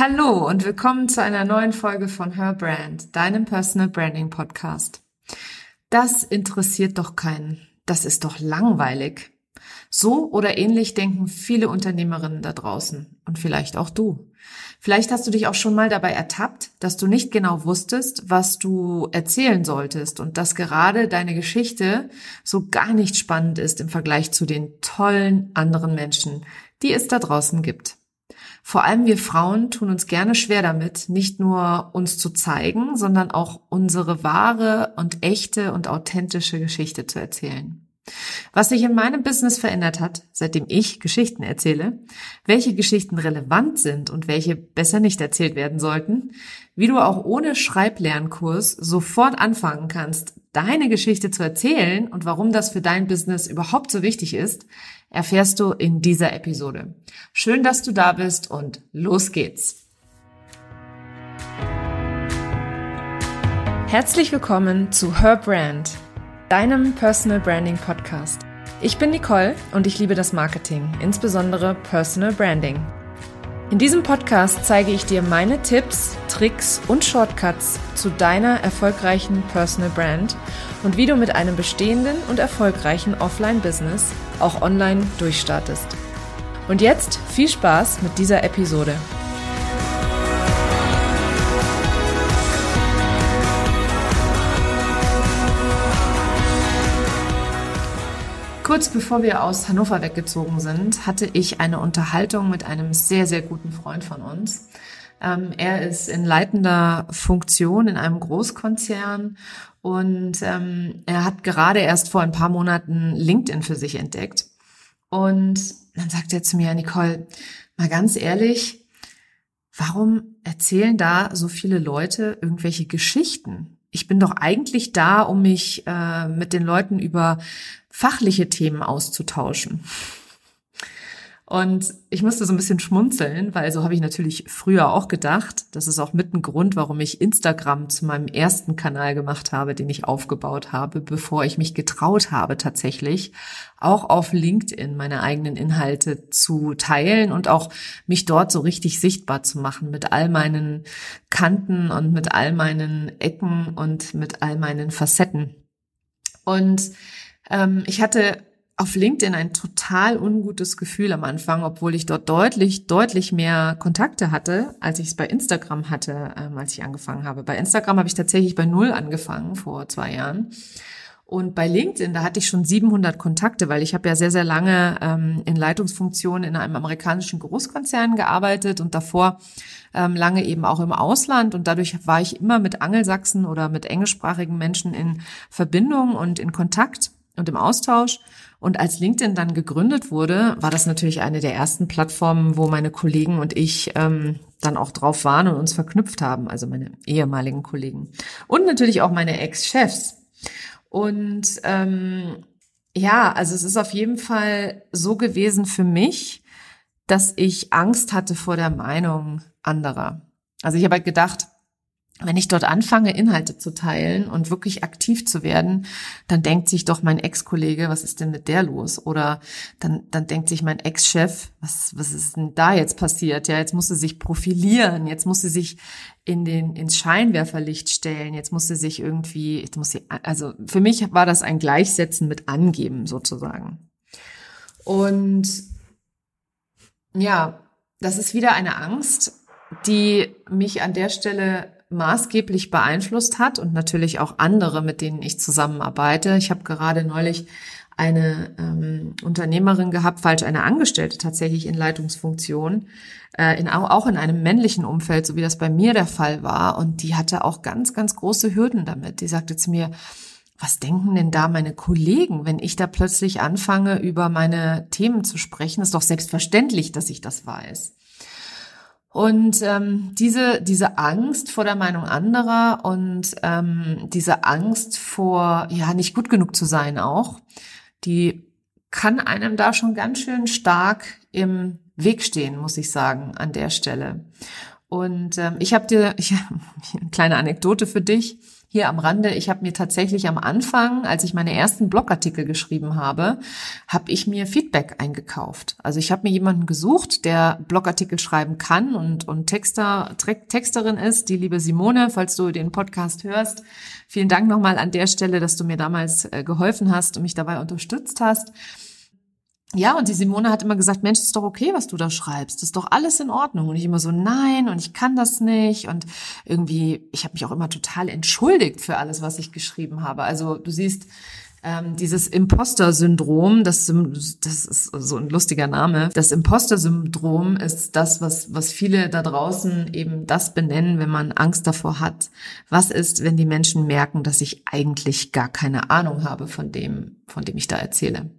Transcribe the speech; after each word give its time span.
Hallo 0.00 0.46
und 0.46 0.64
willkommen 0.64 1.08
zu 1.08 1.20
einer 1.20 1.44
neuen 1.44 1.72
Folge 1.72 2.06
von 2.06 2.30
Her 2.30 2.52
Brand, 2.52 3.16
deinem 3.16 3.46
Personal 3.46 3.88
Branding 3.88 4.30
Podcast. 4.30 5.02
Das 5.90 6.22
interessiert 6.22 6.98
doch 6.98 7.16
keinen. 7.16 7.66
Das 7.84 8.04
ist 8.04 8.22
doch 8.22 8.38
langweilig. 8.38 9.32
So 9.90 10.30
oder 10.30 10.56
ähnlich 10.56 10.94
denken 10.94 11.26
viele 11.26 11.68
Unternehmerinnen 11.68 12.42
da 12.42 12.52
draußen 12.52 13.20
und 13.26 13.40
vielleicht 13.40 13.76
auch 13.76 13.90
du. 13.90 14.30
Vielleicht 14.78 15.10
hast 15.10 15.26
du 15.26 15.32
dich 15.32 15.48
auch 15.48 15.54
schon 15.54 15.74
mal 15.74 15.88
dabei 15.88 16.12
ertappt, 16.12 16.70
dass 16.78 16.96
du 16.96 17.08
nicht 17.08 17.32
genau 17.32 17.64
wusstest, 17.64 18.30
was 18.30 18.60
du 18.60 19.08
erzählen 19.10 19.64
solltest 19.64 20.20
und 20.20 20.38
dass 20.38 20.54
gerade 20.54 21.08
deine 21.08 21.34
Geschichte 21.34 22.08
so 22.44 22.68
gar 22.70 22.94
nicht 22.94 23.16
spannend 23.16 23.58
ist 23.58 23.80
im 23.80 23.88
Vergleich 23.88 24.30
zu 24.30 24.46
den 24.46 24.80
tollen 24.80 25.50
anderen 25.54 25.96
Menschen, 25.96 26.46
die 26.82 26.92
es 26.92 27.08
da 27.08 27.18
draußen 27.18 27.62
gibt. 27.62 27.97
Vor 28.62 28.84
allem 28.84 29.06
wir 29.06 29.18
Frauen 29.18 29.70
tun 29.70 29.90
uns 29.90 30.06
gerne 30.06 30.34
schwer 30.34 30.62
damit, 30.62 31.08
nicht 31.08 31.40
nur 31.40 31.90
uns 31.92 32.18
zu 32.18 32.30
zeigen, 32.30 32.96
sondern 32.96 33.30
auch 33.30 33.60
unsere 33.68 34.22
wahre 34.22 34.92
und 34.96 35.24
echte 35.24 35.72
und 35.72 35.88
authentische 35.88 36.58
Geschichte 36.58 37.06
zu 37.06 37.18
erzählen. 37.18 37.88
Was 38.52 38.70
sich 38.70 38.82
in 38.82 38.94
meinem 38.94 39.22
Business 39.22 39.58
verändert 39.58 40.00
hat, 40.00 40.22
seitdem 40.32 40.64
ich 40.68 41.00
Geschichten 41.00 41.42
erzähle, 41.42 41.98
welche 42.44 42.74
Geschichten 42.74 43.18
relevant 43.18 43.78
sind 43.78 44.10
und 44.10 44.28
welche 44.28 44.56
besser 44.56 45.00
nicht 45.00 45.20
erzählt 45.20 45.54
werden 45.54 45.78
sollten, 45.78 46.32
wie 46.74 46.86
du 46.86 46.98
auch 46.98 47.24
ohne 47.24 47.54
Schreiblernkurs 47.54 48.72
sofort 48.72 49.38
anfangen 49.38 49.88
kannst, 49.88 50.34
deine 50.52 50.88
Geschichte 50.88 51.30
zu 51.30 51.42
erzählen 51.42 52.08
und 52.08 52.24
warum 52.24 52.52
das 52.52 52.70
für 52.70 52.80
dein 52.80 53.06
Business 53.06 53.46
überhaupt 53.46 53.90
so 53.90 54.02
wichtig 54.02 54.34
ist, 54.34 54.66
erfährst 55.10 55.60
du 55.60 55.72
in 55.72 56.00
dieser 56.00 56.32
Episode. 56.32 56.94
Schön, 57.32 57.62
dass 57.62 57.82
du 57.82 57.92
da 57.92 58.12
bist 58.12 58.50
und 58.50 58.82
los 58.92 59.32
geht's. 59.32 59.86
Herzlich 63.86 64.32
willkommen 64.32 64.92
zu 64.92 65.20
Her 65.20 65.36
Brand, 65.36 65.92
deinem 66.50 66.92
Personal 66.94 67.40
Branding 67.40 67.78
Podcast. 67.78 68.42
Ich 68.82 68.98
bin 68.98 69.10
Nicole 69.10 69.54
und 69.72 69.86
ich 69.86 69.98
liebe 69.98 70.14
das 70.14 70.32
Marketing, 70.32 70.86
insbesondere 71.00 71.74
Personal 71.74 72.32
Branding. 72.32 72.78
In 73.70 73.78
diesem 73.78 74.02
Podcast 74.02 74.64
zeige 74.64 74.92
ich 74.92 75.04
dir 75.04 75.20
meine 75.20 75.60
Tipps, 75.62 76.16
Tricks 76.28 76.80
und 76.86 77.04
Shortcuts 77.04 77.78
zu 77.94 78.08
deiner 78.10 78.60
erfolgreichen 78.60 79.42
Personal 79.52 79.90
Brand 79.90 80.36
und 80.82 80.96
wie 80.96 81.06
du 81.06 81.16
mit 81.16 81.34
einem 81.34 81.56
bestehenden 81.56 82.16
und 82.28 82.38
erfolgreichen 82.38 83.14
Offline-Business 83.14 84.12
auch 84.38 84.62
online 84.62 85.06
durchstartest. 85.18 85.86
Und 86.68 86.80
jetzt 86.80 87.18
viel 87.30 87.48
Spaß 87.48 88.02
mit 88.02 88.18
dieser 88.18 88.44
Episode. 88.44 88.94
Kurz 98.68 98.90
bevor 98.90 99.22
wir 99.22 99.42
aus 99.44 99.66
Hannover 99.70 100.02
weggezogen 100.02 100.60
sind, 100.60 101.06
hatte 101.06 101.26
ich 101.32 101.58
eine 101.58 101.80
Unterhaltung 101.80 102.50
mit 102.50 102.66
einem 102.66 102.92
sehr, 102.92 103.26
sehr 103.26 103.40
guten 103.40 103.72
Freund 103.72 104.04
von 104.04 104.20
uns. 104.20 104.68
Ähm, 105.20 105.52
er 105.56 105.86
ist 105.88 106.08
in 106.08 106.24
leitender 106.24 107.06
Funktion 107.10 107.88
in 107.88 107.96
einem 107.96 108.20
Großkonzern 108.20 109.36
und 109.80 110.42
ähm, 110.42 111.02
er 111.06 111.24
hat 111.24 111.42
gerade 111.44 111.80
erst 111.80 112.10
vor 112.10 112.20
ein 112.20 112.32
paar 112.32 112.48
Monaten 112.48 113.14
LinkedIn 113.14 113.62
für 113.62 113.76
sich 113.76 113.96
entdeckt. 113.96 114.46
Und 115.10 115.74
dann 115.94 116.10
sagt 116.10 116.32
er 116.32 116.42
zu 116.42 116.56
mir, 116.56 116.74
Nicole, 116.74 117.26
mal 117.76 117.88
ganz 117.88 118.16
ehrlich, 118.16 118.84
warum 119.76 120.36
erzählen 120.44 120.96
da 120.96 121.30
so 121.34 121.48
viele 121.48 121.78
Leute 121.78 122.38
irgendwelche 122.40 122.86
Geschichten? 122.86 123.78
ich 123.90 124.06
bin 124.06 124.20
doch 124.20 124.32
eigentlich 124.32 124.92
da, 124.92 125.22
um 125.22 125.42
mich 125.42 125.84
äh, 125.86 126.28
mit 126.28 126.52
den 126.52 126.62
Leuten 126.62 126.98
über 126.98 127.38
fachliche 127.90 128.48
Themen 128.48 128.82
auszutauschen. 128.82 129.84
Und 131.50 131.94
ich 132.10 132.22
musste 132.22 132.44
so 132.44 132.52
ein 132.52 132.58
bisschen 132.58 132.78
schmunzeln, 132.78 133.54
weil 133.54 133.72
so 133.72 133.82
habe 133.82 133.94
ich 133.94 134.02
natürlich 134.02 134.44
früher 134.48 134.92
auch 134.92 135.08
gedacht. 135.08 135.74
Das 135.74 135.86
ist 135.88 135.98
auch 135.98 136.12
mit 136.12 136.34
ein 136.34 136.42
Grund, 136.42 136.76
warum 136.76 137.00
ich 137.00 137.22
Instagram 137.22 137.88
zu 137.88 138.04
meinem 138.04 138.26
ersten 138.26 138.76
Kanal 138.76 139.14
gemacht 139.14 139.50
habe, 139.50 139.74
den 139.74 139.88
ich 139.88 140.04
aufgebaut 140.04 140.72
habe, 140.72 141.00
bevor 141.00 141.46
ich 141.46 141.56
mich 141.56 141.72
getraut 141.72 142.32
habe, 142.32 142.58
tatsächlich 142.58 143.32
auch 143.78 144.10
auf 144.10 144.34
LinkedIn 144.34 144.94
meine 144.94 145.22
eigenen 145.22 145.56
Inhalte 145.56 146.28
zu 146.28 146.74
teilen 146.74 147.32
und 147.32 147.48
auch 147.48 147.72
mich 148.06 148.26
dort 148.26 148.52
so 148.52 148.60
richtig 148.60 149.00
sichtbar 149.00 149.42
zu 149.42 149.58
machen 149.58 149.90
mit 149.90 150.12
all 150.12 150.28
meinen 150.28 150.84
Kanten 151.30 151.90
und 151.90 152.12
mit 152.12 152.34
all 152.34 152.52
meinen 152.52 153.18
Ecken 153.20 153.72
und 153.74 154.12
mit 154.12 154.42
all 154.42 154.58
meinen 154.58 154.90
Facetten. 154.90 155.54
Und 156.44 156.90
ähm, 157.48 157.84
ich 157.86 158.02
hatte 158.02 158.36
auf 158.78 158.94
LinkedIn 158.94 159.34
ein 159.34 159.52
total 159.52 160.16
ungutes 160.16 160.76
Gefühl 160.76 161.12
am 161.12 161.24
Anfang, 161.24 161.64
obwohl 161.64 161.96
ich 161.96 162.06
dort 162.06 162.28
deutlich, 162.28 162.86
deutlich 162.86 163.32
mehr 163.32 163.76
Kontakte 163.76 164.30
hatte, 164.30 164.76
als 164.78 165.00
ich 165.00 165.08
es 165.08 165.16
bei 165.16 165.26
Instagram 165.26 165.90
hatte, 165.90 166.32
ähm, 166.36 166.56
als 166.56 166.72
ich 166.74 166.84
angefangen 166.84 167.24
habe. 167.24 167.42
Bei 167.42 167.58
Instagram 167.58 167.98
habe 167.98 168.08
ich 168.08 168.14
tatsächlich 168.14 168.54
bei 168.54 168.66
Null 168.66 168.92
angefangen 168.92 169.56
vor 169.56 169.88
zwei 169.88 170.14
Jahren. 170.14 170.52
Und 171.24 171.56
bei 171.56 171.66
LinkedIn, 171.66 172.14
da 172.14 172.22
hatte 172.22 172.38
ich 172.38 172.46
schon 172.46 172.64
700 172.64 173.18
Kontakte, 173.18 173.68
weil 173.68 173.82
ich 173.82 173.94
habe 173.94 174.08
ja 174.08 174.16
sehr, 174.16 174.30
sehr 174.30 174.44
lange 174.44 174.96
ähm, 175.02 175.42
in 175.44 175.56
Leitungsfunktionen 175.56 176.44
in 176.44 176.56
einem 176.56 176.76
amerikanischen 176.76 177.40
Großkonzern 177.40 178.14
gearbeitet 178.14 178.80
und 178.80 178.94
davor 178.94 179.38
ähm, 179.92 180.14
lange 180.14 180.44
eben 180.44 180.64
auch 180.64 180.78
im 180.78 180.92
Ausland. 180.92 181.56
Und 181.56 181.66
dadurch 181.66 182.06
war 182.06 182.20
ich 182.20 182.40
immer 182.40 182.60
mit 182.60 182.80
Angelsachsen 182.80 183.44
oder 183.44 183.68
mit 183.68 183.86
englischsprachigen 183.86 184.56
Menschen 184.56 184.94
in 184.94 185.20
Verbindung 185.50 186.14
und 186.14 186.38
in 186.38 186.52
Kontakt 186.52 187.10
und 187.38 187.48
im 187.48 187.56
Austausch. 187.56 188.20
Und 188.60 188.80
als 188.80 188.98
LinkedIn 188.98 189.34
dann 189.34 189.54
gegründet 189.54 190.10
wurde, 190.10 190.56
war 190.60 190.70
das 190.70 190.86
natürlich 190.86 191.20
eine 191.20 191.40
der 191.40 191.54
ersten 191.54 191.86
Plattformen, 191.86 192.56
wo 192.56 192.66
meine 192.66 192.90
Kollegen 192.90 193.38
und 193.38 193.56
ich 193.56 193.92
ähm, 193.94 194.40
dann 194.60 194.76
auch 194.76 194.90
drauf 194.90 195.24
waren 195.24 195.46
und 195.46 195.56
uns 195.56 195.72
verknüpft 195.72 196.20
haben, 196.22 196.48
also 196.48 196.66
meine 196.66 196.90
ehemaligen 197.06 197.62
Kollegen. 197.62 198.10
Und 198.48 198.66
natürlich 198.66 199.00
auch 199.00 199.12
meine 199.12 199.38
Ex-Chefs. 199.40 200.16
Und 200.88 201.60
ähm, 201.62 202.44
ja, 202.96 203.32
also 203.32 203.54
es 203.54 203.62
ist 203.62 203.76
auf 203.76 203.92
jeden 203.92 204.18
Fall 204.18 204.82
so 204.90 205.16
gewesen 205.16 205.64
für 205.64 205.84
mich, 205.84 206.42
dass 207.06 207.32
ich 207.36 207.72
Angst 207.72 208.12
hatte 208.12 208.34
vor 208.34 208.56
der 208.56 208.70
Meinung 208.70 209.40
anderer. 209.62 210.22
Also 210.62 210.78
ich 210.78 210.84
habe 210.84 210.96
halt 210.96 211.04
gedacht, 211.04 211.46
wenn 212.20 212.36
ich 212.36 212.48
dort 212.48 212.64
anfange, 212.64 213.16
Inhalte 213.16 213.58
zu 213.58 213.72
teilen 213.72 214.28
und 214.28 214.50
wirklich 214.50 214.82
aktiv 214.82 215.26
zu 215.26 215.42
werden, 215.42 215.86
dann 216.26 216.42
denkt 216.42 216.68
sich 216.68 216.84
doch 216.84 217.02
mein 217.02 217.18
Ex-Kollege, 217.18 217.88
was 217.88 218.02
ist 218.02 218.20
denn 218.20 218.30
mit 218.30 218.48
der 218.48 218.64
los? 218.64 219.04
Oder 219.04 219.40
dann, 219.78 220.02
dann 220.10 220.26
denkt 220.26 220.48
sich 220.48 220.62
mein 220.62 220.80
Ex-Chef, 220.80 221.50
was, 221.60 221.96
was 221.96 222.12
ist 222.12 222.36
denn 222.36 222.54
da 222.54 222.74
jetzt 222.74 222.96
passiert? 222.96 223.46
Ja, 223.46 223.58
jetzt 223.58 223.72
muss 223.72 223.88
sie 223.88 223.96
sich 223.96 224.18
profilieren, 224.18 225.06
jetzt 225.06 225.26
muss 225.26 225.42
sie 225.42 225.48
sich 225.48 225.78
in 226.24 226.44
den, 226.44 226.74
ins 226.74 226.96
Scheinwerferlicht 226.96 227.88
stellen, 227.88 228.34
jetzt 228.34 228.52
muss 228.52 228.66
sie 228.66 228.76
sich 228.76 229.00
irgendwie, 229.00 229.60
jetzt 229.60 229.76
muss 229.76 229.90
sie, 229.90 230.04
also 230.08 230.54
für 230.66 230.80
mich 230.80 231.12
war 231.12 231.24
das 231.24 231.42
ein 231.42 231.60
Gleichsetzen 231.60 232.26
mit 232.26 232.48
Angeben 232.48 233.06
sozusagen. 233.06 233.90
Und 234.84 235.48
ja, 237.14 237.60
das 238.00 238.18
ist 238.18 238.34
wieder 238.34 238.52
eine 238.52 238.76
Angst, 238.76 239.32
die 239.86 240.34
mich 240.50 240.82
an 240.82 240.94
der 240.94 241.08
Stelle 241.08 241.77
maßgeblich 241.90 242.70
beeinflusst 242.70 243.38
hat 243.38 243.58
und 243.58 243.72
natürlich 243.72 244.20
auch 244.20 244.34
andere, 244.38 244.82
mit 244.82 245.00
denen 245.00 245.22
ich 245.22 245.40
zusammenarbeite. 245.40 246.36
Ich 246.36 246.50
habe 246.50 246.62
gerade 246.62 247.04
neulich 247.04 247.46
eine 247.96 248.54
ähm, 248.58 249.14
Unternehmerin 249.24 249.90
gehabt, 249.90 250.20
falsch 250.20 250.44
eine 250.44 250.62
Angestellte 250.62 251.18
tatsächlich 251.18 251.66
in 251.66 251.74
Leitungsfunktion, 251.74 252.86
äh, 253.36 253.58
in, 253.58 253.68
auch 253.68 254.06
in 254.06 254.16
einem 254.16 254.42
männlichen 254.42 254.84
Umfeld, 254.84 255.26
so 255.26 255.34
wie 255.34 255.42
das 255.42 255.58
bei 255.58 255.68
mir 255.68 255.94
der 255.94 256.06
Fall 256.06 256.42
war. 256.42 256.78
Und 256.78 257.02
die 257.02 257.16
hatte 257.16 257.44
auch 257.44 257.62
ganz, 257.62 257.94
ganz 257.94 258.14
große 258.14 258.54
Hürden 258.54 258.84
damit. 258.84 259.20
Die 259.20 259.28
sagte 259.28 259.56
zu 259.56 259.70
mir, 259.70 259.90
was 260.60 260.78
denken 260.78 261.14
denn 261.14 261.30
da 261.30 261.48
meine 261.48 261.72
Kollegen, 261.72 262.44
wenn 262.44 262.58
ich 262.58 262.76
da 262.76 262.86
plötzlich 262.86 263.40
anfange, 263.40 263.98
über 264.00 264.28
meine 264.28 264.88
Themen 264.90 265.24
zu 265.24 265.36
sprechen? 265.36 265.82
Ist 265.82 265.94
doch 265.94 266.02
selbstverständlich, 266.02 266.92
dass 266.92 267.10
ich 267.10 267.20
das 267.20 267.46
weiß. 267.46 267.94
Und 269.18 269.62
ähm, 269.62 270.14
diese, 270.14 270.62
diese 270.62 270.96
Angst 270.96 271.50
vor 271.50 271.64
der 271.64 271.74
Meinung 271.74 272.04
anderer 272.04 272.84
und 272.84 273.34
ähm, 273.42 274.08
diese 274.10 274.44
Angst 274.44 274.96
vor, 274.96 275.66
ja, 275.70 275.92
nicht 275.92 276.14
gut 276.14 276.30
genug 276.30 276.54
zu 276.54 276.66
sein 276.66 277.00
auch, 277.00 277.40
die 278.04 278.46
kann 278.92 279.18
einem 279.18 279.56
da 279.56 279.72
schon 279.72 279.94
ganz 279.94 280.20
schön 280.20 280.46
stark 280.46 281.18
im 281.32 281.80
Weg 281.96 282.22
stehen, 282.22 282.58
muss 282.58 282.78
ich 282.78 282.92
sagen, 282.92 283.32
an 283.36 283.50
der 283.50 283.70
Stelle. 283.70 284.24
Und 284.86 285.36
ähm, 285.36 285.56
ich 285.58 285.74
habe 285.74 285.88
dir 285.88 286.14
ich, 286.16 286.32
eine 286.32 287.10
kleine 287.10 287.38
Anekdote 287.38 287.88
für 287.88 288.00
dich. 288.00 288.38
Hier 288.70 288.90
am 288.90 288.98
Rande, 288.98 289.30
ich 289.30 289.48
habe 289.48 289.62
mir 289.62 289.72
tatsächlich 289.72 290.28
am 290.28 290.36
Anfang, 290.36 291.06
als 291.06 291.24
ich 291.24 291.32
meine 291.32 291.54
ersten 291.54 291.88
Blogartikel 291.88 292.44
geschrieben 292.44 292.96
habe, 292.96 293.38
habe 293.86 294.12
ich 294.12 294.26
mir 294.26 294.46
Feedback 294.46 294.96
eingekauft. 294.98 295.74
Also 295.82 295.98
ich 295.98 296.12
habe 296.12 296.28
mir 296.28 296.30
jemanden 296.34 296.66
gesucht, 296.66 297.24
der 297.24 297.60
Blogartikel 297.66 298.18
schreiben 298.18 298.58
kann 298.58 298.94
und, 298.94 299.26
und 299.26 299.46
Texter, 299.46 300.14
Texterin 300.18 300.98
ist, 300.98 301.30
die 301.30 301.38
liebe 301.38 301.60
Simone, 301.60 302.10
falls 302.10 302.36
du 302.36 302.50
den 302.50 302.70
Podcast 302.70 303.24
hörst. 303.24 303.62
Vielen 304.06 304.28
Dank 304.28 304.48
nochmal 304.48 304.76
an 304.76 304.90
der 304.90 305.06
Stelle, 305.06 305.40
dass 305.40 305.56
du 305.56 305.64
mir 305.64 305.78
damals 305.78 306.26
äh, 306.26 306.44
geholfen 306.44 306.94
hast 306.94 307.16
und 307.16 307.22
mich 307.22 307.34
dabei 307.34 307.60
unterstützt 307.60 308.20
hast. 308.20 308.52
Ja, 309.74 309.98
und 309.98 310.08
die 310.08 310.14
Simone 310.14 310.48
hat 310.50 310.62
immer 310.62 310.76
gesagt, 310.76 311.02
Mensch, 311.02 311.18
ist 311.20 311.36
doch 311.36 311.42
okay, 311.42 311.72
was 311.74 311.86
du 311.86 311.98
da 311.98 312.08
schreibst. 312.08 312.62
Ist 312.62 312.76
doch 312.76 312.86
alles 312.90 313.20
in 313.20 313.28
Ordnung. 313.28 313.68
Und 313.68 313.76
ich 313.76 313.84
immer 313.84 313.98
so, 313.98 314.10
nein, 314.10 314.68
und 314.68 314.78
ich 314.80 314.94
kann 314.94 315.14
das 315.14 315.40
nicht. 315.40 315.88
Und 315.88 316.06
irgendwie, 316.46 317.06
ich 317.12 317.24
habe 317.24 317.34
mich 317.34 317.44
auch 317.44 317.52
immer 317.52 317.68
total 317.68 318.08
entschuldigt 318.08 318.80
für 318.80 318.96
alles, 318.96 319.20
was 319.20 319.38
ich 319.38 319.52
geschrieben 319.52 320.02
habe. 320.02 320.22
Also 320.22 320.56
du 320.56 320.70
siehst, 320.70 321.06
ähm, 321.62 321.96
dieses 321.96 322.28
Imposter-Syndrom, 322.28 323.62
das, 323.62 323.92
das 324.40 324.64
ist 324.64 324.84
so 324.84 325.16
ein 325.18 325.28
lustiger 325.28 325.66
Name. 325.66 326.08
Das 326.14 326.30
Imposter-Syndrom 326.32 327.56
ist 327.56 327.94
das, 327.94 328.22
was, 328.22 328.54
was 328.54 328.72
viele 328.72 329.10
da 329.10 329.22
draußen 329.22 329.92
eben 329.92 330.26
das 330.26 330.54
benennen, 330.54 330.98
wenn 330.98 331.10
man 331.10 331.32
Angst 331.32 331.66
davor 331.66 332.00
hat. 332.00 332.30
Was 332.70 332.90
ist, 332.90 333.22
wenn 333.22 333.36
die 333.36 333.44
Menschen 333.44 333.86
merken, 333.86 334.22
dass 334.22 334.40
ich 334.40 334.62
eigentlich 334.66 335.32
gar 335.32 335.48
keine 335.48 335.90
Ahnung 335.90 336.24
habe 336.24 336.46
von 336.46 336.72
dem, 336.72 337.16
von 337.26 337.44
dem 337.44 337.58
ich 337.58 337.66
da 337.66 337.76
erzähle? 337.76 338.30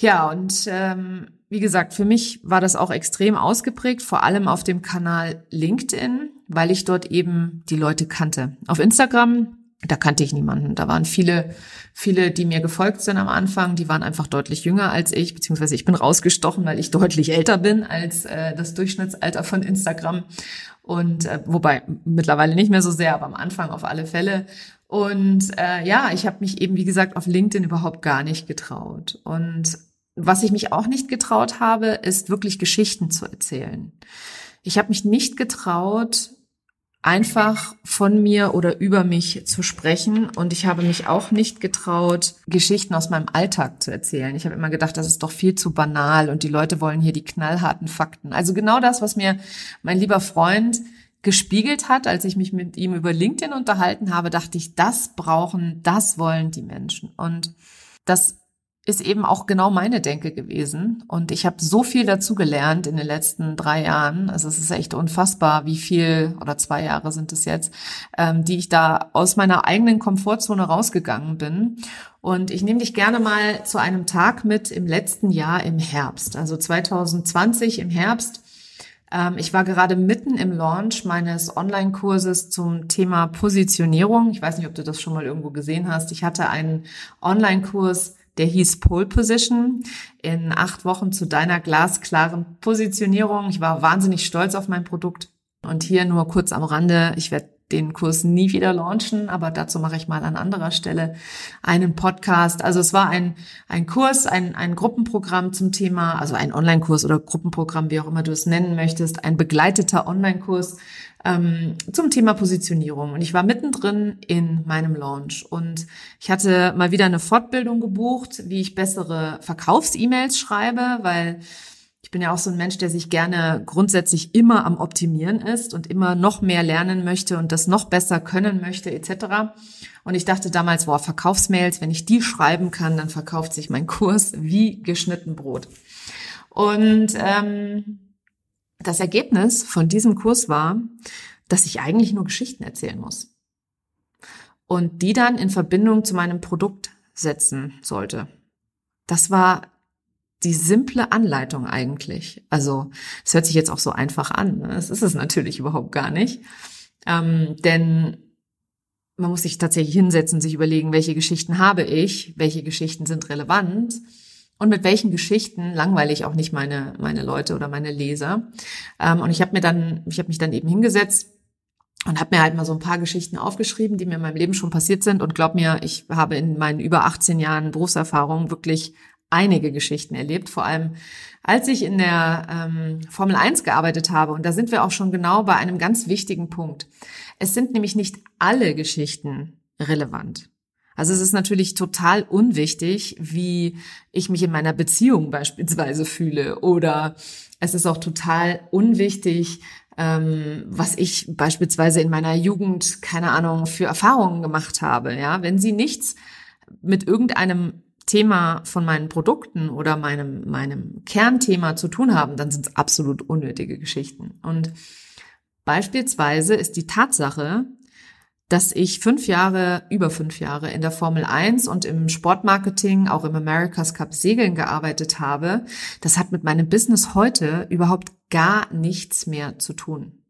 Ja, 0.00 0.30
und 0.30 0.64
ähm, 0.66 1.26
wie 1.50 1.60
gesagt, 1.60 1.92
für 1.92 2.06
mich 2.06 2.40
war 2.42 2.62
das 2.62 2.74
auch 2.74 2.90
extrem 2.90 3.34
ausgeprägt, 3.34 4.00
vor 4.00 4.22
allem 4.22 4.48
auf 4.48 4.64
dem 4.64 4.80
Kanal 4.80 5.44
LinkedIn, 5.50 6.30
weil 6.48 6.70
ich 6.70 6.86
dort 6.86 7.06
eben 7.06 7.62
die 7.68 7.76
Leute 7.76 8.06
kannte. 8.06 8.56
Auf 8.66 8.78
Instagram, 8.78 9.58
da 9.86 9.96
kannte 9.96 10.24
ich 10.24 10.32
niemanden. 10.32 10.74
Da 10.74 10.88
waren 10.88 11.04
viele, 11.04 11.54
viele, 11.92 12.30
die 12.30 12.46
mir 12.46 12.60
gefolgt 12.60 13.02
sind 13.02 13.18
am 13.18 13.28
Anfang, 13.28 13.76
die 13.76 13.90
waren 13.90 14.02
einfach 14.02 14.26
deutlich 14.26 14.64
jünger 14.64 14.90
als 14.90 15.12
ich, 15.12 15.34
beziehungsweise 15.34 15.74
ich 15.74 15.84
bin 15.84 15.94
rausgestochen, 15.94 16.64
weil 16.64 16.78
ich 16.78 16.90
deutlich 16.92 17.32
älter 17.32 17.58
bin 17.58 17.82
als 17.82 18.24
äh, 18.24 18.54
das 18.54 18.72
Durchschnittsalter 18.72 19.44
von 19.44 19.62
Instagram. 19.62 20.24
Und 20.80 21.26
äh, 21.26 21.40
wobei 21.44 21.82
mittlerweile 22.06 22.54
nicht 22.54 22.70
mehr 22.70 22.82
so 22.82 22.90
sehr, 22.90 23.14
aber 23.14 23.26
am 23.26 23.34
Anfang 23.34 23.68
auf 23.68 23.84
alle 23.84 24.06
Fälle. 24.06 24.46
Und 24.86 25.50
äh, 25.58 25.86
ja, 25.86 26.10
ich 26.14 26.26
habe 26.26 26.38
mich 26.40 26.62
eben, 26.62 26.76
wie 26.76 26.86
gesagt, 26.86 27.16
auf 27.16 27.26
LinkedIn 27.26 27.64
überhaupt 27.64 28.00
gar 28.00 28.22
nicht 28.22 28.46
getraut. 28.46 29.20
Und 29.24 29.78
was 30.26 30.42
ich 30.42 30.52
mich 30.52 30.72
auch 30.72 30.86
nicht 30.86 31.08
getraut 31.08 31.60
habe, 31.60 31.86
ist 31.86 32.30
wirklich 32.30 32.58
Geschichten 32.58 33.10
zu 33.10 33.26
erzählen. 33.26 33.92
Ich 34.62 34.78
habe 34.78 34.88
mich 34.88 35.04
nicht 35.04 35.36
getraut, 35.36 36.30
einfach 37.02 37.74
von 37.82 38.22
mir 38.22 38.54
oder 38.54 38.78
über 38.78 39.04
mich 39.04 39.46
zu 39.46 39.62
sprechen 39.62 40.28
und 40.36 40.52
ich 40.52 40.66
habe 40.66 40.82
mich 40.82 41.06
auch 41.06 41.30
nicht 41.30 41.60
getraut, 41.60 42.34
Geschichten 42.46 42.94
aus 42.94 43.08
meinem 43.08 43.26
Alltag 43.32 43.82
zu 43.82 43.90
erzählen. 43.90 44.36
Ich 44.36 44.44
habe 44.44 44.54
immer 44.54 44.68
gedacht, 44.68 44.96
das 44.96 45.06
ist 45.06 45.22
doch 45.22 45.30
viel 45.30 45.54
zu 45.54 45.72
banal 45.72 46.28
und 46.28 46.42
die 46.42 46.48
Leute 46.48 46.80
wollen 46.80 47.00
hier 47.00 47.14
die 47.14 47.24
knallharten 47.24 47.88
Fakten. 47.88 48.34
Also 48.34 48.52
genau 48.52 48.80
das, 48.80 49.00
was 49.00 49.16
mir 49.16 49.38
mein 49.82 49.98
lieber 49.98 50.20
Freund 50.20 50.78
gespiegelt 51.22 51.88
hat, 51.88 52.06
als 52.06 52.24
ich 52.24 52.36
mich 52.36 52.52
mit 52.52 52.76
ihm 52.76 52.94
über 52.94 53.12
LinkedIn 53.12 53.54
unterhalten 53.54 54.14
habe, 54.14 54.28
dachte 54.28 54.58
ich, 54.58 54.74
das 54.74 55.14
brauchen, 55.16 55.82
das 55.82 56.18
wollen 56.18 56.50
die 56.50 56.62
Menschen. 56.62 57.12
Und 57.16 57.54
das 58.04 58.39
ist 58.90 59.00
eben 59.00 59.24
auch 59.24 59.46
genau 59.46 59.70
meine 59.70 60.00
Denke 60.00 60.32
gewesen. 60.32 61.04
Und 61.08 61.30
ich 61.30 61.46
habe 61.46 61.56
so 61.60 61.82
viel 61.82 62.04
dazu 62.04 62.34
gelernt 62.34 62.86
in 62.86 62.96
den 62.96 63.06
letzten 63.06 63.56
drei 63.56 63.82
Jahren. 63.84 64.28
Also 64.28 64.48
es 64.48 64.58
ist 64.58 64.70
echt 64.70 64.92
unfassbar, 64.92 65.64
wie 65.64 65.76
viel, 65.76 66.36
oder 66.40 66.58
zwei 66.58 66.84
Jahre 66.84 67.12
sind 67.12 67.32
es 67.32 67.44
jetzt, 67.46 67.72
ähm, 68.18 68.44
die 68.44 68.58
ich 68.58 68.68
da 68.68 69.10
aus 69.12 69.36
meiner 69.36 69.64
eigenen 69.64 69.98
Komfortzone 69.98 70.62
rausgegangen 70.62 71.38
bin. 71.38 71.76
Und 72.20 72.50
ich 72.50 72.62
nehme 72.62 72.80
dich 72.80 72.92
gerne 72.92 73.20
mal 73.20 73.64
zu 73.64 73.78
einem 73.78 74.04
Tag 74.04 74.44
mit 74.44 74.70
im 74.70 74.86
letzten 74.86 75.30
Jahr 75.30 75.62
im 75.62 75.78
Herbst, 75.78 76.36
also 76.36 76.56
2020 76.56 77.78
im 77.78 77.88
Herbst. 77.88 78.42
Ähm, 79.10 79.34
ich 79.38 79.52
war 79.52 79.64
gerade 79.64 79.96
mitten 79.96 80.36
im 80.36 80.52
Launch 80.52 81.04
meines 81.04 81.56
Online-Kurses 81.56 82.50
zum 82.50 82.88
Thema 82.88 83.26
Positionierung. 83.26 84.30
Ich 84.30 84.42
weiß 84.42 84.58
nicht, 84.58 84.66
ob 84.66 84.74
du 84.74 84.84
das 84.84 85.00
schon 85.00 85.14
mal 85.14 85.24
irgendwo 85.24 85.50
gesehen 85.50 85.88
hast. 85.88 86.12
Ich 86.12 86.22
hatte 86.22 86.48
einen 86.48 86.84
Online-Kurs 87.22 88.16
der 88.38 88.46
hieß 88.46 88.80
Pole 88.80 89.06
Position 89.06 89.82
in 90.22 90.52
acht 90.52 90.84
Wochen 90.84 91.12
zu 91.12 91.26
deiner 91.26 91.60
glasklaren 91.60 92.56
Positionierung. 92.60 93.50
Ich 93.50 93.60
war 93.60 93.82
wahnsinnig 93.82 94.24
stolz 94.26 94.54
auf 94.54 94.68
mein 94.68 94.84
Produkt. 94.84 95.28
Und 95.62 95.82
hier 95.82 96.04
nur 96.04 96.26
kurz 96.28 96.52
am 96.52 96.62
Rande, 96.62 97.12
ich 97.16 97.30
werde 97.30 97.50
den 97.72 97.92
Kurs 97.92 98.24
nie 98.24 98.52
wieder 98.52 98.72
launchen, 98.72 99.28
aber 99.28 99.50
dazu 99.50 99.78
mache 99.78 99.96
ich 99.96 100.08
mal 100.08 100.24
an 100.24 100.36
anderer 100.36 100.70
Stelle 100.70 101.14
einen 101.62 101.94
Podcast. 101.94 102.64
Also 102.64 102.80
es 102.80 102.92
war 102.92 103.08
ein, 103.08 103.34
ein 103.68 103.86
Kurs, 103.86 104.26
ein, 104.26 104.54
ein 104.54 104.74
Gruppenprogramm 104.74 105.52
zum 105.52 105.72
Thema, 105.72 106.20
also 106.20 106.34
ein 106.34 106.52
Online-Kurs 106.52 107.04
oder 107.04 107.18
Gruppenprogramm, 107.18 107.90
wie 107.90 108.00
auch 108.00 108.06
immer 108.06 108.22
du 108.22 108.32
es 108.32 108.46
nennen 108.46 108.74
möchtest, 108.76 109.24
ein 109.24 109.36
begleiteter 109.36 110.06
Online-Kurs 110.06 110.78
ähm, 111.24 111.76
zum 111.92 112.10
Thema 112.10 112.34
Positionierung. 112.34 113.12
Und 113.12 113.20
ich 113.20 113.34
war 113.34 113.42
mittendrin 113.42 114.18
in 114.26 114.62
meinem 114.64 114.94
Launch 114.94 115.44
und 115.48 115.86
ich 116.20 116.30
hatte 116.30 116.74
mal 116.76 116.90
wieder 116.90 117.04
eine 117.04 117.18
Fortbildung 117.18 117.80
gebucht, 117.80 118.42
wie 118.46 118.60
ich 118.60 118.74
bessere 118.74 119.38
Verkaufs-E-Mails 119.42 120.38
schreibe, 120.38 120.98
weil 121.02 121.40
ich 122.02 122.10
bin 122.10 122.22
ja 122.22 122.32
auch 122.32 122.38
so 122.38 122.50
ein 122.50 122.56
Mensch, 122.56 122.78
der 122.78 122.88
sich 122.88 123.10
gerne 123.10 123.62
grundsätzlich 123.66 124.34
immer 124.34 124.64
am 124.64 124.78
Optimieren 124.78 125.40
ist 125.40 125.74
und 125.74 125.86
immer 125.86 126.14
noch 126.14 126.40
mehr 126.40 126.62
lernen 126.62 127.04
möchte 127.04 127.36
und 127.38 127.52
das 127.52 127.66
noch 127.66 127.84
besser 127.84 128.20
können 128.20 128.60
möchte 128.60 128.90
etc. 128.90 129.52
Und 130.04 130.14
ich 130.14 130.24
dachte 130.24 130.50
damals, 130.50 130.86
boah, 130.86 130.98
Verkaufsmails, 130.98 131.80
wenn 131.80 131.90
ich 131.90 132.06
die 132.06 132.22
schreiben 132.22 132.70
kann, 132.70 132.96
dann 132.96 133.10
verkauft 133.10 133.52
sich 133.52 133.68
mein 133.68 133.86
Kurs 133.86 134.32
wie 134.36 134.82
geschnitten 134.82 135.36
Brot. 135.36 135.68
Und 136.48 137.14
ähm, 137.16 138.16
das 138.78 138.98
Ergebnis 138.98 139.62
von 139.62 139.88
diesem 139.88 140.14
Kurs 140.14 140.48
war, 140.48 140.80
dass 141.48 141.66
ich 141.66 141.80
eigentlich 141.80 142.12
nur 142.12 142.24
Geschichten 142.24 142.64
erzählen 142.64 142.98
muss. 142.98 143.34
Und 144.66 145.02
die 145.02 145.12
dann 145.12 145.36
in 145.36 145.50
Verbindung 145.50 146.04
zu 146.04 146.14
meinem 146.14 146.40
Produkt 146.40 146.90
setzen 147.12 147.74
sollte. 147.82 148.28
Das 149.06 149.30
war 149.30 149.62
die 150.42 150.54
simple 150.54 151.12
Anleitung 151.12 151.66
eigentlich. 151.66 152.44
Also 152.50 152.90
es 153.24 153.34
hört 153.34 153.46
sich 153.46 153.54
jetzt 153.54 153.70
auch 153.70 153.78
so 153.78 153.90
einfach 153.90 154.30
an. 154.30 154.58
Ne? 154.58 154.68
Das 154.68 154.90
ist 154.90 155.02
es 155.02 155.14
natürlich 155.14 155.58
überhaupt 155.58 155.92
gar 155.92 156.10
nicht. 156.10 156.40
Ähm, 157.06 157.56
denn 157.64 158.16
man 159.16 159.30
muss 159.30 159.42
sich 159.42 159.58
tatsächlich 159.58 159.94
hinsetzen, 159.94 160.40
sich 160.40 160.54
überlegen, 160.54 160.92
welche 160.92 161.14
Geschichten 161.14 161.58
habe 161.58 161.82
ich, 161.82 162.34
welche 162.36 162.62
Geschichten 162.62 163.06
sind 163.06 163.28
relevant 163.28 163.94
und 164.58 164.68
mit 164.68 164.84
welchen 164.84 165.10
Geschichten 165.10 165.72
langweile 165.72 166.12
ich 166.12 166.24
auch 166.24 166.34
nicht 166.34 166.52
meine, 166.52 166.94
meine 166.98 167.22
Leute 167.22 167.54
oder 167.54 167.68
meine 167.68 167.90
Leser. 167.90 168.48
Ähm, 168.98 169.20
und 169.20 169.30
ich 169.30 169.40
habe 169.40 169.52
mir 169.52 169.60
dann, 169.60 170.02
ich 170.06 170.18
habe 170.18 170.28
mich 170.28 170.38
dann 170.38 170.52
eben 170.52 170.68
hingesetzt 170.68 171.28
und 172.06 172.18
habe 172.18 172.34
mir 172.34 172.42
halt 172.42 172.54
mal 172.54 172.64
so 172.64 172.72
ein 172.72 172.78
paar 172.78 172.98
Geschichten 172.98 173.36
aufgeschrieben, 173.36 173.98
die 173.98 174.06
mir 174.06 174.16
in 174.16 174.22
meinem 174.22 174.36
Leben 174.36 174.54
schon 174.54 174.70
passiert 174.70 175.02
sind. 175.02 175.22
Und 175.22 175.34
glaub 175.34 175.54
mir, 175.54 175.80
ich 175.82 176.06
habe 176.10 176.36
in 176.36 176.56
meinen 176.58 176.80
über 176.80 177.04
18 177.04 177.38
Jahren 177.38 177.70
Berufserfahrung 177.72 178.50
wirklich 178.50 178.94
einige 179.30 179.72
Geschichten 179.72 180.14
erlebt, 180.14 180.48
vor 180.48 180.64
allem 180.64 180.96
als 181.42 181.68
ich 181.68 181.82
in 181.82 181.98
der 181.98 182.46
ähm, 182.50 183.00
Formel 183.08 183.34
1 183.34 183.64
gearbeitet 183.64 184.10
habe. 184.10 184.32
Und 184.32 184.44
da 184.44 184.52
sind 184.52 184.70
wir 184.70 184.84
auch 184.84 184.90
schon 184.90 185.10
genau 185.10 185.44
bei 185.44 185.56
einem 185.56 185.78
ganz 185.78 186.06
wichtigen 186.06 186.50
Punkt. 186.50 186.86
Es 187.38 187.54
sind 187.54 187.72
nämlich 187.72 187.96
nicht 187.96 188.18
alle 188.38 188.74
Geschichten 188.74 189.60
relevant. 189.80 190.50
Also 190.96 191.14
es 191.14 191.20
ist 191.20 191.32
natürlich 191.32 191.74
total 191.74 192.24
unwichtig, 192.24 193.16
wie 193.18 193.78
ich 194.12 194.28
mich 194.28 194.42
in 194.42 194.50
meiner 194.50 194.74
Beziehung 194.74 195.30
beispielsweise 195.30 196.04
fühle. 196.04 196.60
Oder 196.60 197.14
es 197.58 197.72
ist 197.72 197.86
auch 197.86 197.96
total 197.96 198.60
unwichtig, 198.70 199.62
ähm, 199.96 200.64
was 200.66 200.96
ich 200.96 201.26
beispielsweise 201.30 202.02
in 202.02 202.10
meiner 202.10 202.34
Jugend, 202.34 203.00
keine 203.00 203.30
Ahnung, 203.30 203.66
für 203.66 203.86
Erfahrungen 203.86 204.42
gemacht 204.42 204.82
habe. 204.82 205.14
Ja, 205.14 205.42
wenn 205.42 205.58
sie 205.58 205.72
nichts 205.72 206.16
mit 206.82 207.08
irgendeinem 207.08 207.82
Thema 208.10 208.62
von 208.64 208.84
meinen 208.84 209.08
Produkten 209.08 209.70
oder 209.70 209.96
meinem, 209.96 210.50
meinem 210.50 211.04
Kernthema 211.04 211.76
zu 211.76 211.86
tun 211.86 212.12
haben, 212.12 212.34
dann 212.36 212.50
sind 212.50 212.66
es 212.66 212.76
absolut 212.76 213.22
unnötige 213.22 213.78
Geschichten. 213.78 214.40
Und 214.42 214.72
beispielsweise 215.64 216.54
ist 216.54 216.76
die 216.76 216.88
Tatsache, 216.88 217.66
dass 218.48 218.72
ich 218.72 218.98
fünf 218.98 219.28
Jahre, 219.28 219.84
über 219.90 220.10
fünf 220.10 220.40
Jahre 220.40 220.72
in 220.72 220.80
der 220.80 220.90
Formel 220.90 221.24
1 221.24 221.68
und 221.68 221.84
im 221.84 222.08
Sportmarketing, 222.08 223.06
auch 223.06 223.24
im 223.24 223.36
America's 223.36 223.94
Cup 223.94 224.12
Segeln 224.12 224.56
gearbeitet 224.56 225.20
habe, 225.20 225.64
das 226.00 226.18
hat 226.18 226.32
mit 226.32 226.42
meinem 226.42 226.68
Business 226.68 227.14
heute 227.14 227.68
überhaupt 227.70 228.10
gar 228.28 228.74
nichts 228.74 229.28
mehr 229.28 229.60
zu 229.60 229.72
tun. 229.72 230.24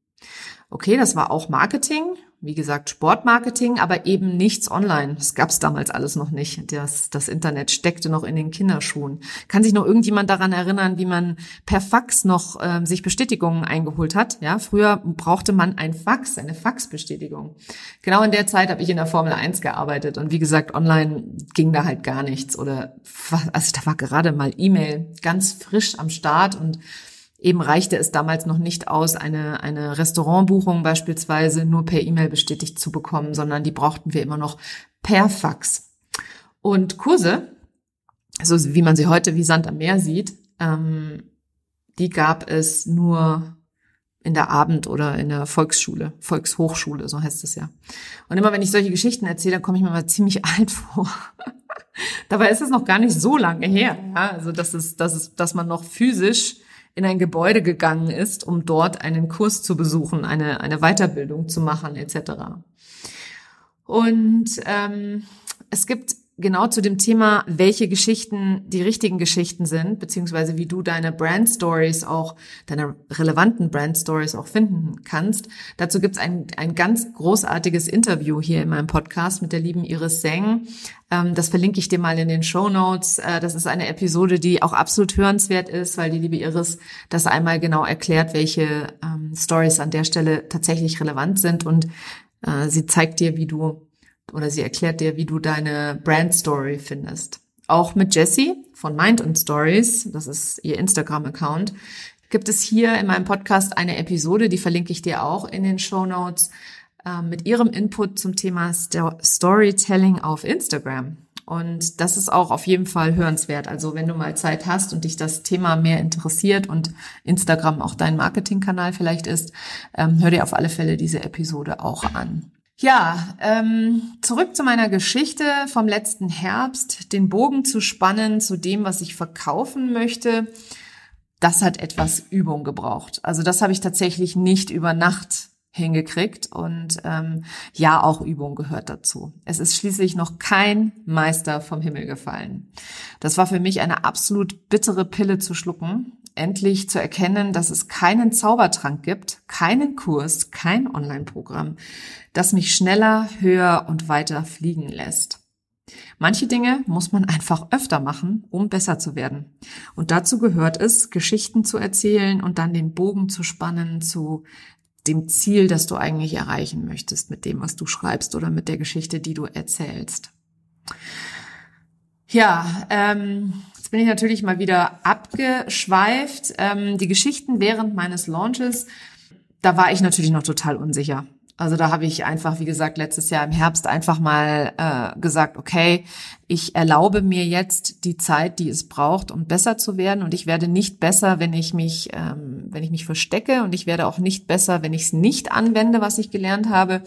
Okay, 0.69 0.99
das 0.99 1.17
war 1.17 1.31
auch 1.31 1.49
Marketing, 1.49 2.05
wie 2.43 2.55
gesagt, 2.55 2.89
Sportmarketing, 2.89 3.79
aber 3.79 4.07
eben 4.07 4.39
nichts 4.39 4.71
online. 4.71 5.15
Das 5.15 5.35
gab 5.35 5.51
es 5.51 5.59
damals 5.59 5.91
alles 5.91 6.17
noch 6.17 6.31
nicht. 6.31 6.73
Das, 6.73 7.11
das 7.11 7.29
Internet 7.29 7.71
steckte 7.71 8.09
noch 8.09 8.25
in 8.25 8.35
den 8.35 8.51
Kinderschuhen. 8.51 9.21
Kann 9.47 9.63
sich 9.63 9.75
noch 9.75 9.85
irgendjemand 9.85 10.31
daran 10.31 10.53
erinnern, 10.53 10.97
wie 10.97 11.05
man 11.05 11.37
per 11.67 11.83
Fax 11.83 12.25
noch 12.25 12.57
ähm, 12.63 12.87
sich 12.87 13.03
Bestätigungen 13.03 13.65
eingeholt 13.65 14.15
hat? 14.15 14.39
Ja, 14.41 14.59
früher 14.59 15.03
brauchte 15.05 15.53
man 15.53 15.77
ein 15.77 15.93
Fax, 15.93 16.39
eine 16.39 16.55
Faxbestätigung. 16.55 17.57
Genau 18.01 18.23
in 18.23 18.31
der 18.31 18.47
Zeit 18.47 18.71
habe 18.71 18.81
ich 18.81 18.89
in 18.89 18.97
der 18.97 19.07
Formel 19.07 19.35
1 19.35 19.61
gearbeitet 19.61 20.17
und 20.17 20.31
wie 20.31 20.39
gesagt, 20.39 20.75
online 20.75 21.25
ging 21.53 21.73
da 21.73 21.85
halt 21.85 22.03
gar 22.03 22.23
nichts 22.23 22.59
oder 22.59 22.97
also 23.53 23.73
da 23.75 23.85
war 23.85 23.97
gerade 23.97 24.33
mal 24.33 24.53
E-Mail 24.57 25.13
ganz 25.21 25.53
frisch 25.53 25.99
am 25.99 26.09
Start 26.09 26.59
und 26.59 26.79
Eben 27.41 27.63
reichte 27.63 27.97
es 27.97 28.11
damals 28.11 28.45
noch 28.45 28.59
nicht 28.59 28.89
aus, 28.89 29.17
eine, 29.17 29.63
eine 29.63 29.97
Restaurantbuchung 29.97 30.83
beispielsweise 30.83 31.65
nur 31.65 31.87
per 31.87 32.03
E-Mail 32.03 32.29
bestätigt 32.29 32.79
zu 32.79 32.93
bekommen, 32.93 33.35
sondern 33.35 33.65
die 33.65 33.71
brauchten 33.71 34.13
wir 34.13 34.23
immer 34.23 34.37
noch 34.37 34.59
per 35.03 35.31
Fax. 35.31 35.91
Und 36.61 36.99
Kurse, 36.99 37.49
so 38.43 38.75
wie 38.75 38.83
man 38.83 38.95
sie 38.95 39.07
heute 39.07 39.35
wie 39.35 39.43
Sand 39.43 39.67
am 39.67 39.79
Meer 39.79 39.99
sieht, 39.99 40.35
ähm, 40.59 41.23
die 41.99 42.11
gab 42.11 42.51
es 42.51 42.85
nur 42.85 43.57
in 44.23 44.35
der 44.35 44.51
Abend- 44.51 44.87
oder 44.87 45.17
in 45.17 45.31
der 45.31 45.47
Volksschule, 45.47 46.13
Volkshochschule, 46.21 47.09
so 47.09 47.23
heißt 47.23 47.43
es 47.43 47.55
ja. 47.55 47.71
Und 48.29 48.37
immer 48.37 48.53
wenn 48.53 48.61
ich 48.61 48.71
solche 48.71 48.91
Geschichten 48.91 49.25
erzähle, 49.25 49.61
komme 49.61 49.79
ich 49.79 49.85
mir 49.85 49.91
mal 49.91 50.07
ziemlich 50.07 50.45
alt 50.59 50.71
vor. 50.71 51.09
Dabei 52.29 52.51
ist 52.51 52.61
es 52.61 52.69
noch 52.69 52.85
gar 52.85 52.99
nicht 52.99 53.19
so 53.19 53.39
lange 53.39 53.67
her, 53.67 53.99
ja? 54.15 54.31
also 54.31 54.53
dass 54.53 54.75
es, 54.75 54.97
dass 54.97 55.15
es, 55.15 55.35
dass 55.35 55.55
man 55.55 55.67
noch 55.67 55.85
physisch 55.85 56.57
in 56.95 57.05
ein 57.05 57.19
Gebäude 57.19 57.63
gegangen 57.63 58.11
ist, 58.11 58.45
um 58.45 58.65
dort 58.65 59.03
einen 59.03 59.29
Kurs 59.29 59.63
zu 59.63 59.77
besuchen, 59.77 60.25
eine, 60.25 60.61
eine 60.61 60.79
Weiterbildung 60.79 61.49
zu 61.49 61.61
machen 61.61 61.97
etc. 61.97 62.33
Und 63.85 64.51
ähm, 64.67 65.25
es 65.71 65.87
gibt 65.87 66.15
genau 66.41 66.67
zu 66.67 66.81
dem 66.81 66.99
Thema, 66.99 67.45
welche 67.47 67.89
Geschichten 67.89 68.63
die 68.67 68.83
richtigen 68.83 69.19
Geschichten 69.19 69.67
sind, 69.67 69.99
beziehungsweise 69.99 70.57
wie 70.57 70.67
du 70.67 70.83
deine 70.83 71.13
Brand 71.13 71.49
Stories 71.49 72.05
auch, 72.05 72.37
deine 72.67 72.97
relevanten 73.11 73.71
Brand 73.71 73.97
Stories 73.97 74.35
auch 74.35 74.47
finden 74.47 75.03
kannst. 75.05 75.49
Dazu 75.77 76.01
gibt's 76.01 76.19
ein, 76.19 76.47
ein 76.57 76.75
ganz 76.75 77.13
großartiges 77.15 77.89
Interview 77.89 78.41
hier 78.41 78.63
in 78.63 78.69
meinem 78.69 78.87
Podcast 78.87 79.43
mit 79.43 79.53
der 79.53 79.61
lieben 79.61 79.85
Iris 79.85 80.21
Seng. 80.21 80.67
Ähm, 81.11 81.35
das 81.35 81.49
verlinke 81.49 81.79
ich 81.79 81.89
dir 81.89 81.99
mal 81.99 82.19
in 82.19 82.29
den 82.29 82.43
Show 82.43 82.69
Notes. 82.69 83.19
Äh, 83.19 83.41
das 83.41 83.55
ist 83.55 83.67
eine 83.67 83.89
Episode, 83.89 84.39
die 84.39 84.63
auch 84.63 84.73
absolut 84.73 85.17
hörenswert 85.17 85.69
ist, 85.69 85.99
weil 85.99 86.11
die 86.11 86.19
liebe 86.19 86.37
Iris 86.37 86.79
das 87.09 87.27
einmal 87.27 87.61
genau 87.61 87.85
erklärt, 87.85 88.35
welche 88.35 88.89
ähm, 89.03 89.33
Stories 89.37 89.81
an 89.81 89.91
der 89.91 90.05
Stelle 90.05 90.49
tatsächlich 90.49 91.01
relevant 91.01 91.39
sind 91.39 91.67
und 91.67 91.89
äh, 92.43 92.69
sie 92.69 92.87
zeigt 92.87 93.21
dir, 93.21 93.37
wie 93.37 93.47
du 93.47 93.87
oder 94.33 94.51
sie 94.51 94.63
erklärt 94.63 95.01
dir, 95.01 95.17
wie 95.17 95.27
du 95.27 95.39
deine 95.39 96.01
Brand 96.03 96.35
Story 96.35 96.79
findest. 96.79 97.41
Auch 97.67 97.95
mit 97.95 98.15
Jessie 98.15 98.55
von 98.75 98.97
Mind 98.97 99.21
and 99.21 99.39
Stories, 99.39 100.11
das 100.13 100.27
ist 100.27 100.61
ihr 100.65 100.79
Instagram-Account, 100.79 101.73
gibt 102.31 102.49
es 102.49 102.63
hier 102.63 102.99
in 102.99 103.07
meinem 103.07 103.25
Podcast 103.25 103.77
eine 103.77 103.97
Episode, 103.97 104.49
die 104.49 104.59
verlinke 104.59 104.93
ich 104.93 105.03
dir 105.03 105.23
auch 105.23 105.45
in 105.45 105.63
den 105.63 105.79
Show 105.79 106.07
Notes, 106.07 106.51
äh, 107.05 107.23
mit 107.23 107.47
ihrem 107.47 107.69
Input 107.69 108.19
zum 108.19 108.37
Thema 108.37 108.73
Sto 108.73 109.13
Storytelling 109.23 110.21
auf 110.21 110.45
Instagram. 110.45 111.17
Und 111.51 112.01
das 112.01 112.17
ist 112.17 112.33
auch 112.33 112.53
auf 112.53 112.69
jeden 112.69 112.87
Fall 112.87 113.17
hörenswert. 113.17 113.67
Also 113.67 113.95
wenn 113.95 114.07
du 114.07 114.15
mal 114.15 114.37
Zeit 114.37 114.67
hast 114.67 114.93
und 114.93 115.03
dich 115.03 115.17
das 115.17 115.43
Thema 115.43 115.75
mehr 115.75 115.99
interessiert 115.99 116.69
und 116.69 116.93
Instagram 117.25 117.83
auch 117.83 117.97
dein 117.97 118.17
Marketingkanal 118.17 118.93
vielleicht 118.93 119.27
ist, 119.27 119.53
ähm, 119.97 120.23
hör 120.23 120.31
dir 120.31 120.45
auf 120.45 120.55
alle 120.55 120.69
Fälle 120.69 120.97
diese 120.97 121.25
Episode 121.25 121.83
auch 121.83 122.05
an. 122.15 122.53
Ja, 122.83 123.37
ähm, 123.41 124.17
zurück 124.23 124.57
zu 124.57 124.63
meiner 124.63 124.89
Geschichte 124.89 125.45
vom 125.67 125.87
letzten 125.87 126.31
Herbst, 126.31 127.13
den 127.13 127.29
Bogen 127.29 127.67
zu 127.67 127.83
spannen 127.83 128.41
zu 128.41 128.57
dem, 128.57 128.85
was 128.85 129.03
ich 129.03 129.15
verkaufen 129.15 129.93
möchte. 129.93 130.47
Das 131.41 131.61
hat 131.61 131.79
etwas 131.79 132.21
Übung 132.31 132.65
gebraucht. 132.65 133.21
Also 133.23 133.43
das 133.43 133.61
habe 133.61 133.75
ich 133.75 133.81
tatsächlich 133.81 134.35
nicht 134.35 134.71
über 134.71 134.95
Nacht 134.95 135.50
hingekriegt 135.73 136.51
und 136.51 136.99
ähm, 137.05 137.45
ja, 137.75 138.03
auch 138.03 138.21
Übung 138.21 138.57
gehört 138.57 138.89
dazu. 138.91 139.33
Es 139.45 139.61
ist 139.61 139.77
schließlich 139.77 140.17
noch 140.17 140.39
kein 140.39 140.93
Meister 141.07 141.61
vom 141.61 141.81
Himmel 141.81 142.07
gefallen. 142.07 142.73
Das 143.21 143.39
war 143.39 143.47
für 143.47 143.61
mich 143.61 143.81
eine 143.81 144.05
absolut 144.05 144.69
bittere 144.69 145.05
Pille 145.05 145.39
zu 145.39 145.55
schlucken, 145.55 146.19
endlich 146.35 146.91
zu 146.91 147.01
erkennen, 147.01 147.53
dass 147.53 147.71
es 147.71 147.87
keinen 147.87 148.33
Zaubertrank 148.33 149.03
gibt, 149.05 149.47
keinen 149.47 149.95
Kurs, 149.95 150.51
kein 150.51 150.93
Online-Programm, 150.93 151.77
das 152.33 152.53
mich 152.53 152.75
schneller, 152.75 153.29
höher 153.39 153.87
und 153.89 154.09
weiter 154.09 154.45
fliegen 154.45 154.89
lässt. 154.89 155.39
Manche 156.19 156.47
Dinge 156.47 156.85
muss 156.87 157.13
man 157.13 157.25
einfach 157.25 157.69
öfter 157.73 157.99
machen, 157.99 158.47
um 158.51 158.69
besser 158.69 158.99
zu 158.99 159.17
werden. 159.17 159.57
Und 159.97 160.11
dazu 160.11 160.39
gehört 160.39 160.81
es, 160.81 161.11
Geschichten 161.11 161.65
zu 161.65 161.79
erzählen 161.79 162.43
und 162.43 162.59
dann 162.59 162.73
den 162.73 162.95
Bogen 162.95 163.29
zu 163.29 163.43
spannen 163.43 164.01
zu 164.01 164.45
dem 165.07 165.29
Ziel, 165.29 165.67
das 165.67 165.87
du 165.87 165.97
eigentlich 165.97 166.35
erreichen 166.35 166.85
möchtest 166.85 167.31
mit 167.31 167.45
dem, 167.45 167.61
was 167.61 167.77
du 167.77 167.87
schreibst 167.87 168.35
oder 168.35 168.51
mit 168.51 168.69
der 168.69 168.79
Geschichte, 168.79 169.21
die 169.21 169.35
du 169.35 169.45
erzählst. 169.45 170.31
Ja, 172.29 172.87
ähm, 172.91 173.53
Jetzt 173.91 173.93
bin 173.93 174.01
ich 174.03 174.07
natürlich 174.07 174.45
mal 174.45 174.61
wieder 174.61 175.05
abgeschweift. 175.05 176.55
Ähm, 176.59 176.97
die 176.97 177.09
Geschichten 177.09 177.59
während 177.59 177.97
meines 177.97 178.29
Launches, 178.29 178.87
da 179.63 179.77
war 179.77 179.91
ich 179.91 180.01
natürlich 180.01 180.31
noch 180.31 180.45
total 180.45 180.77
unsicher. 180.77 181.27
Also 181.61 181.77
da 181.77 181.91
habe 181.91 182.07
ich 182.07 182.25
einfach, 182.25 182.59
wie 182.59 182.65
gesagt, 182.65 182.97
letztes 182.97 183.29
Jahr 183.29 183.45
im 183.45 183.53
Herbst 183.53 183.87
einfach 183.87 184.19
mal 184.19 184.73
äh, 184.79 185.21
gesagt, 185.21 185.59
okay, 185.59 186.05
ich 186.47 186.75
erlaube 186.75 187.21
mir 187.21 187.45
jetzt 187.45 188.07
die 188.07 188.17
Zeit, 188.17 188.59
die 188.59 188.71
es 188.71 188.89
braucht, 188.89 189.31
um 189.31 189.45
besser 189.45 189.77
zu 189.77 189.99
werden. 189.99 190.23
Und 190.23 190.33
ich 190.33 190.47
werde 190.47 190.69
nicht 190.69 191.01
besser, 191.01 191.39
wenn 191.39 191.53
ich 191.53 191.75
mich, 191.75 192.09
ähm, 192.15 192.65
wenn 192.71 192.83
ich 192.83 192.91
mich 192.91 193.05
verstecke. 193.05 193.63
Und 193.63 193.75
ich 193.75 193.85
werde 193.85 194.07
auch 194.07 194.17
nicht 194.17 194.47
besser, 194.47 194.83
wenn 194.83 194.95
ich 194.95 195.03
es 195.03 195.13
nicht 195.13 195.53
anwende, 195.53 196.01
was 196.01 196.17
ich 196.17 196.31
gelernt 196.31 196.71
habe 196.71 197.03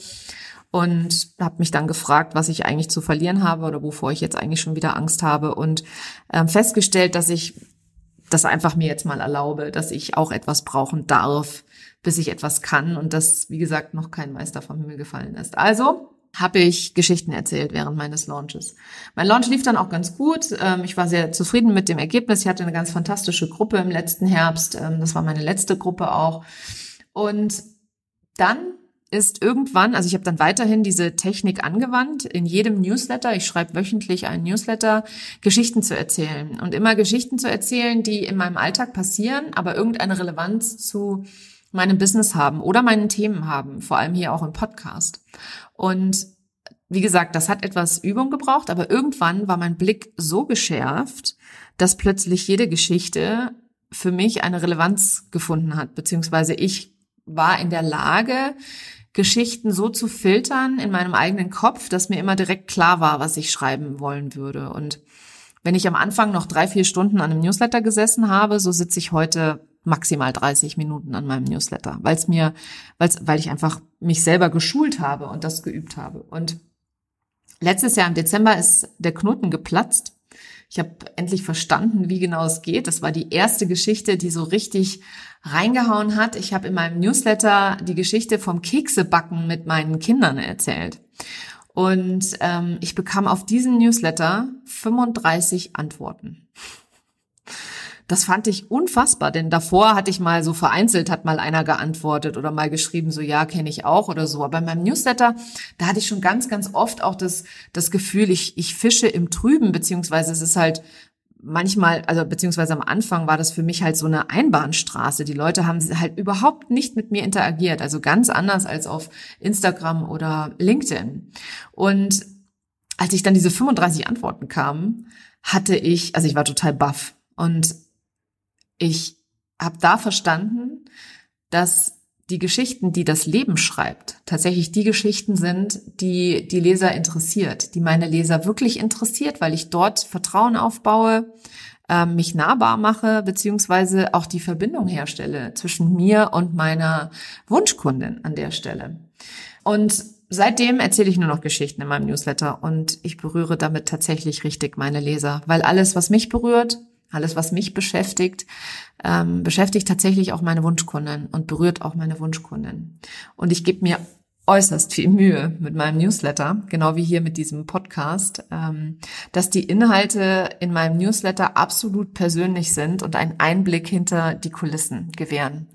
und 0.69 1.29
habe 1.39 1.55
mich 1.57 1.71
dann 1.71 1.87
gefragt, 1.87 2.35
was 2.35 2.47
ich 2.47 2.63
eigentlich 2.63 2.91
zu 2.91 3.01
verlieren 3.01 3.43
habe 3.43 3.65
oder 3.65 3.81
wovor 3.81 4.11
ich 4.11 4.21
jetzt 4.21 4.37
eigentlich 4.37 4.61
schon 4.61 4.75
wieder 4.75 4.95
Angst 4.95 5.23
habe 5.23 5.55
und 5.55 5.83
ähm, 6.31 6.47
festgestellt, 6.47 7.15
dass 7.15 7.29
ich 7.29 7.55
das 8.33 8.45
einfach 8.45 8.75
mir 8.75 8.87
jetzt 8.87 9.05
mal 9.05 9.21
erlaube, 9.21 9.71
dass 9.71 9.91
ich 9.91 10.17
auch 10.17 10.31
etwas 10.31 10.63
brauchen 10.63 11.07
darf, 11.07 11.63
bis 12.01 12.17
ich 12.17 12.29
etwas 12.29 12.61
kann 12.61 12.97
und 12.97 13.13
das, 13.13 13.49
wie 13.49 13.57
gesagt, 13.57 13.93
noch 13.93 14.11
kein 14.11 14.33
Meister 14.33 14.61
vom 14.61 14.79
Himmel 14.79 14.97
gefallen 14.97 15.35
ist. 15.35 15.57
Also 15.57 16.09
habe 16.35 16.59
ich 16.59 16.95
Geschichten 16.95 17.31
erzählt 17.31 17.73
während 17.73 17.95
meines 17.95 18.25
Launches. 18.25 18.75
Mein 19.15 19.27
Launch 19.27 19.47
lief 19.47 19.61
dann 19.61 19.77
auch 19.77 19.89
ganz 19.89 20.17
gut. 20.17 20.47
Ähm, 20.59 20.83
ich 20.83 20.97
war 20.97 21.07
sehr 21.07 21.31
zufrieden 21.31 21.73
mit 21.73 21.89
dem 21.89 21.99
Ergebnis. 21.99 22.41
Ich 22.41 22.47
hatte 22.47 22.63
eine 22.63 22.71
ganz 22.71 22.91
fantastische 22.91 23.47
Gruppe 23.47 23.77
im 23.77 23.91
letzten 23.91 24.25
Herbst. 24.25 24.75
Ähm, 24.75 24.99
das 24.99 25.13
war 25.13 25.21
meine 25.21 25.43
letzte 25.43 25.77
Gruppe 25.77 26.11
auch. 26.11 26.43
Und 27.11 27.63
dann 28.37 28.73
ist 29.13 29.43
irgendwann, 29.43 29.93
also 29.93 30.07
ich 30.07 30.15
habe 30.15 30.23
dann 30.23 30.39
weiterhin 30.39 30.81
diese 30.81 31.15
Technik 31.15 31.63
angewandt, 31.63 32.25
in 32.25 32.45
jedem 32.45 32.81
Newsletter, 32.81 33.35
ich 33.35 33.45
schreibe 33.45 33.75
wöchentlich 33.75 34.27
einen 34.27 34.43
Newsletter, 34.43 35.03
Geschichten 35.41 35.83
zu 35.83 35.95
erzählen. 35.95 36.59
Und 36.59 36.73
immer 36.73 36.95
Geschichten 36.95 37.37
zu 37.37 37.49
erzählen, 37.49 38.01
die 38.01 38.25
in 38.25 38.35
meinem 38.35 38.57
Alltag 38.57 38.91
passieren, 38.93 39.53
aber 39.53 39.75
irgendeine 39.75 40.17
Relevanz 40.17 40.77
zu 40.77 41.25
meinem 41.71 41.99
Business 41.99 42.33
haben 42.33 42.59
oder 42.59 42.81
meinen 42.81 43.07
Themen 43.07 43.47
haben, 43.47 43.81
vor 43.81 43.97
allem 43.97 44.15
hier 44.15 44.33
auch 44.33 44.41
im 44.41 44.51
Podcast. 44.51 45.21
Und 45.73 46.27
wie 46.89 47.01
gesagt, 47.01 47.35
das 47.35 47.49
hat 47.49 47.63
etwas 47.63 47.99
Übung 47.99 48.31
gebraucht, 48.31 48.69
aber 48.69 48.89
irgendwann 48.89 49.47
war 49.47 49.57
mein 49.57 49.77
Blick 49.77 50.11
so 50.17 50.45
geschärft, 50.45 51.35
dass 51.77 51.97
plötzlich 51.97 52.47
jede 52.47 52.67
Geschichte 52.67 53.51
für 53.91 54.11
mich 54.11 54.43
eine 54.43 54.61
Relevanz 54.61 55.29
gefunden 55.29 55.75
hat, 55.75 55.93
beziehungsweise 55.95 56.55
ich 56.55 56.95
war 57.25 57.59
in 57.59 57.69
der 57.69 57.83
Lage, 57.83 58.55
Geschichten 59.13 59.71
so 59.71 59.89
zu 59.89 60.07
filtern 60.07 60.79
in 60.79 60.91
meinem 60.91 61.13
eigenen 61.13 61.51
Kopf, 61.51 61.87
dass 61.87 62.09
mir 62.09 62.19
immer 62.19 62.35
direkt 62.35 62.67
klar 62.67 62.99
war, 62.99 63.19
was 63.19 63.37
ich 63.37 63.51
schreiben 63.51 63.99
wollen 63.99 64.35
würde. 64.35 64.71
Und 64.71 64.99
wenn 65.63 65.75
ich 65.75 65.87
am 65.87 65.95
Anfang 65.95 66.31
noch 66.31 66.47
drei, 66.47 66.67
vier 66.67 66.83
Stunden 66.83 67.21
an 67.21 67.31
einem 67.31 67.41
Newsletter 67.41 67.81
gesessen 67.81 68.27
habe, 68.29 68.59
so 68.59 68.71
sitze 68.71 68.99
ich 68.99 69.11
heute 69.11 69.67
maximal 69.83 70.33
30 70.33 70.77
Minuten 70.77 71.13
an 71.13 71.25
meinem 71.25 71.43
Newsletter, 71.43 71.99
weil 72.01 72.15
es 72.15 72.27
mir, 72.27 72.53
weil's, 72.97 73.17
weil 73.21 73.39
ich 73.39 73.49
einfach 73.49 73.81
mich 73.99 74.23
selber 74.23 74.49
geschult 74.49 74.99
habe 74.99 75.27
und 75.27 75.43
das 75.43 75.61
geübt 75.61 75.97
habe. 75.97 76.23
Und 76.23 76.57
letztes 77.59 77.95
Jahr 77.95 78.07
im 78.07 78.13
Dezember 78.13 78.57
ist 78.57 78.89
der 78.97 79.13
Knoten 79.13 79.51
geplatzt. 79.51 80.17
Ich 80.69 80.79
habe 80.79 80.95
endlich 81.17 81.43
verstanden, 81.43 82.09
wie 82.09 82.19
genau 82.19 82.45
es 82.45 82.61
geht. 82.61 82.87
Das 82.87 83.01
war 83.01 83.11
die 83.11 83.29
erste 83.29 83.67
Geschichte, 83.67 84.17
die 84.17 84.31
so 84.31 84.43
richtig 84.43 85.01
reingehauen 85.43 86.15
hat. 86.15 86.35
Ich 86.35 86.53
habe 86.53 86.67
in 86.67 86.73
meinem 86.73 86.99
Newsletter 86.99 87.77
die 87.81 87.95
Geschichte 87.95 88.39
vom 88.39 88.61
Keksebacken 88.61 89.45
mit 89.45 89.67
meinen 89.67 89.99
Kindern 89.99 90.37
erzählt. 90.37 91.01
Und 91.73 92.37
ähm, 92.39 92.77
ich 92.81 92.95
bekam 92.95 93.27
auf 93.27 93.45
diesen 93.45 93.77
Newsletter 93.77 94.49
35 94.65 95.75
Antworten. 95.75 96.47
das 98.07 98.25
fand 98.25 98.47
ich 98.47 98.69
unfassbar, 98.69 99.31
denn 99.31 99.49
davor 99.49 99.95
hatte 99.95 100.11
ich 100.11 100.19
mal 100.19 100.43
so 100.43 100.53
vereinzelt, 100.53 101.09
hat 101.09 101.25
mal 101.25 101.39
einer 101.39 101.63
geantwortet 101.63 102.37
oder 102.37 102.51
mal 102.51 102.69
geschrieben, 102.69 103.11
so 103.11 103.21
ja, 103.21 103.45
kenne 103.45 103.69
ich 103.69 103.85
auch 103.85 104.07
oder 104.07 104.27
so. 104.27 104.43
Aber 104.43 104.59
in 104.59 104.65
meinem 104.65 104.83
Newsletter, 104.83 105.35
da 105.77 105.87
hatte 105.87 105.99
ich 105.99 106.07
schon 106.07 106.21
ganz, 106.21 106.47
ganz 106.47 106.69
oft 106.73 107.01
auch 107.01 107.15
das, 107.15 107.43
das 107.73 107.89
Gefühl, 107.89 108.29
ich, 108.29 108.57
ich 108.57 108.75
fische 108.75 109.07
im 109.07 109.31
Trüben, 109.31 109.71
beziehungsweise 109.71 110.31
es 110.31 110.41
ist 110.41 110.55
halt 110.55 110.83
manchmal, 111.43 112.03
also 112.03 112.25
beziehungsweise 112.25 112.73
am 112.73 112.81
Anfang 112.81 113.27
war 113.27 113.37
das 113.37 113.51
für 113.51 113.63
mich 113.63 113.83
halt 113.83 113.97
so 113.97 114.05
eine 114.05 114.29
Einbahnstraße. 114.29 115.25
Die 115.25 115.33
Leute 115.33 115.67
haben 115.67 115.79
halt 115.99 116.17
überhaupt 116.17 116.71
nicht 116.71 116.95
mit 116.95 117.11
mir 117.11 117.23
interagiert, 117.23 117.81
also 117.81 117.99
ganz 117.99 118.29
anders 118.29 118.65
als 118.65 118.87
auf 118.87 119.09
Instagram 119.39 120.09
oder 120.09 120.55
LinkedIn. 120.57 121.31
Und 121.71 122.25
als 122.97 123.13
ich 123.13 123.23
dann 123.23 123.33
diese 123.33 123.51
35 123.51 124.07
Antworten 124.07 124.47
kamen, 124.47 125.07
hatte 125.43 125.75
ich, 125.75 126.15
also 126.15 126.27
ich 126.27 126.35
war 126.35 126.45
total 126.45 126.73
baff 126.73 127.15
und 127.35 127.75
ich 128.77 129.17
habe 129.61 129.77
da 129.79 129.97
verstanden, 129.97 130.85
dass 131.49 131.99
die 132.29 132.39
Geschichten, 132.39 132.93
die 132.93 133.03
das 133.03 133.25
Leben 133.25 133.57
schreibt, 133.57 134.17
tatsächlich 134.25 134.71
die 134.71 134.83
Geschichten 134.83 135.35
sind, 135.35 135.81
die 135.99 136.47
die 136.47 136.59
Leser 136.59 136.93
interessiert, 136.93 137.75
die 137.75 137.81
meine 137.81 138.07
Leser 138.07 138.45
wirklich 138.45 138.79
interessiert, 138.79 139.41
weil 139.41 139.53
ich 139.53 139.69
dort 139.69 139.99
Vertrauen 139.99 140.55
aufbaue, 140.55 141.33
äh, 141.89 142.05
mich 142.05 142.33
nahbar 142.33 142.77
mache, 142.77 143.23
beziehungsweise 143.23 144.13
auch 144.13 144.25
die 144.25 144.39
Verbindung 144.39 144.87
herstelle 144.87 145.53
zwischen 145.53 145.93
mir 145.93 146.29
und 146.31 146.53
meiner 146.53 147.11
Wunschkundin 147.47 148.23
an 148.23 148.35
der 148.35 148.51
Stelle. 148.51 149.01
Und 149.63 150.05
seitdem 150.29 150.79
erzähle 150.79 151.09
ich 151.09 151.17
nur 151.17 151.27
noch 151.27 151.41
Geschichten 151.41 151.81
in 151.81 151.89
meinem 151.89 152.07
Newsletter 152.07 152.63
und 152.63 152.99
ich 153.03 153.17
berühre 153.17 153.57
damit 153.57 153.87
tatsächlich 153.87 154.45
richtig 154.45 154.77
meine 154.77 155.01
Leser, 155.01 155.41
weil 155.45 155.61
alles, 155.61 155.95
was 155.95 156.09
mich 156.09 156.29
berührt, 156.29 156.79
alles, 157.13 157.35
was 157.35 157.51
mich 157.51 157.73
beschäftigt, 157.73 158.45
ähm, 159.03 159.43
beschäftigt 159.43 159.87
tatsächlich 159.87 160.33
auch 160.33 160.41
meine 160.41 160.63
Wunschkunden 160.63 161.27
und 161.27 161.47
berührt 161.47 161.81
auch 161.81 161.95
meine 161.95 162.19
Wunschkunden. 162.19 162.99
Und 163.35 163.51
ich 163.51 163.63
gebe 163.63 163.81
mir 163.81 163.99
äußerst 164.45 164.93
viel 164.93 165.07
Mühe 165.07 165.55
mit 165.59 165.73
meinem 165.73 165.97
Newsletter, 165.97 166.61
genau 166.67 166.95
wie 166.95 167.03
hier 167.03 167.21
mit 167.21 167.37
diesem 167.37 167.65
Podcast, 167.65 168.43
ähm, 168.51 168.99
dass 169.31 169.49
die 169.49 169.63
Inhalte 169.63 170.49
in 170.59 170.73
meinem 170.73 170.97
Newsletter 170.97 171.55
absolut 171.55 172.13
persönlich 172.13 172.73
sind 172.73 173.03
und 173.03 173.15
einen 173.15 173.39
Einblick 173.39 173.87
hinter 173.87 174.35
die 174.35 174.51
Kulissen 174.51 175.11
gewähren. 175.15 175.69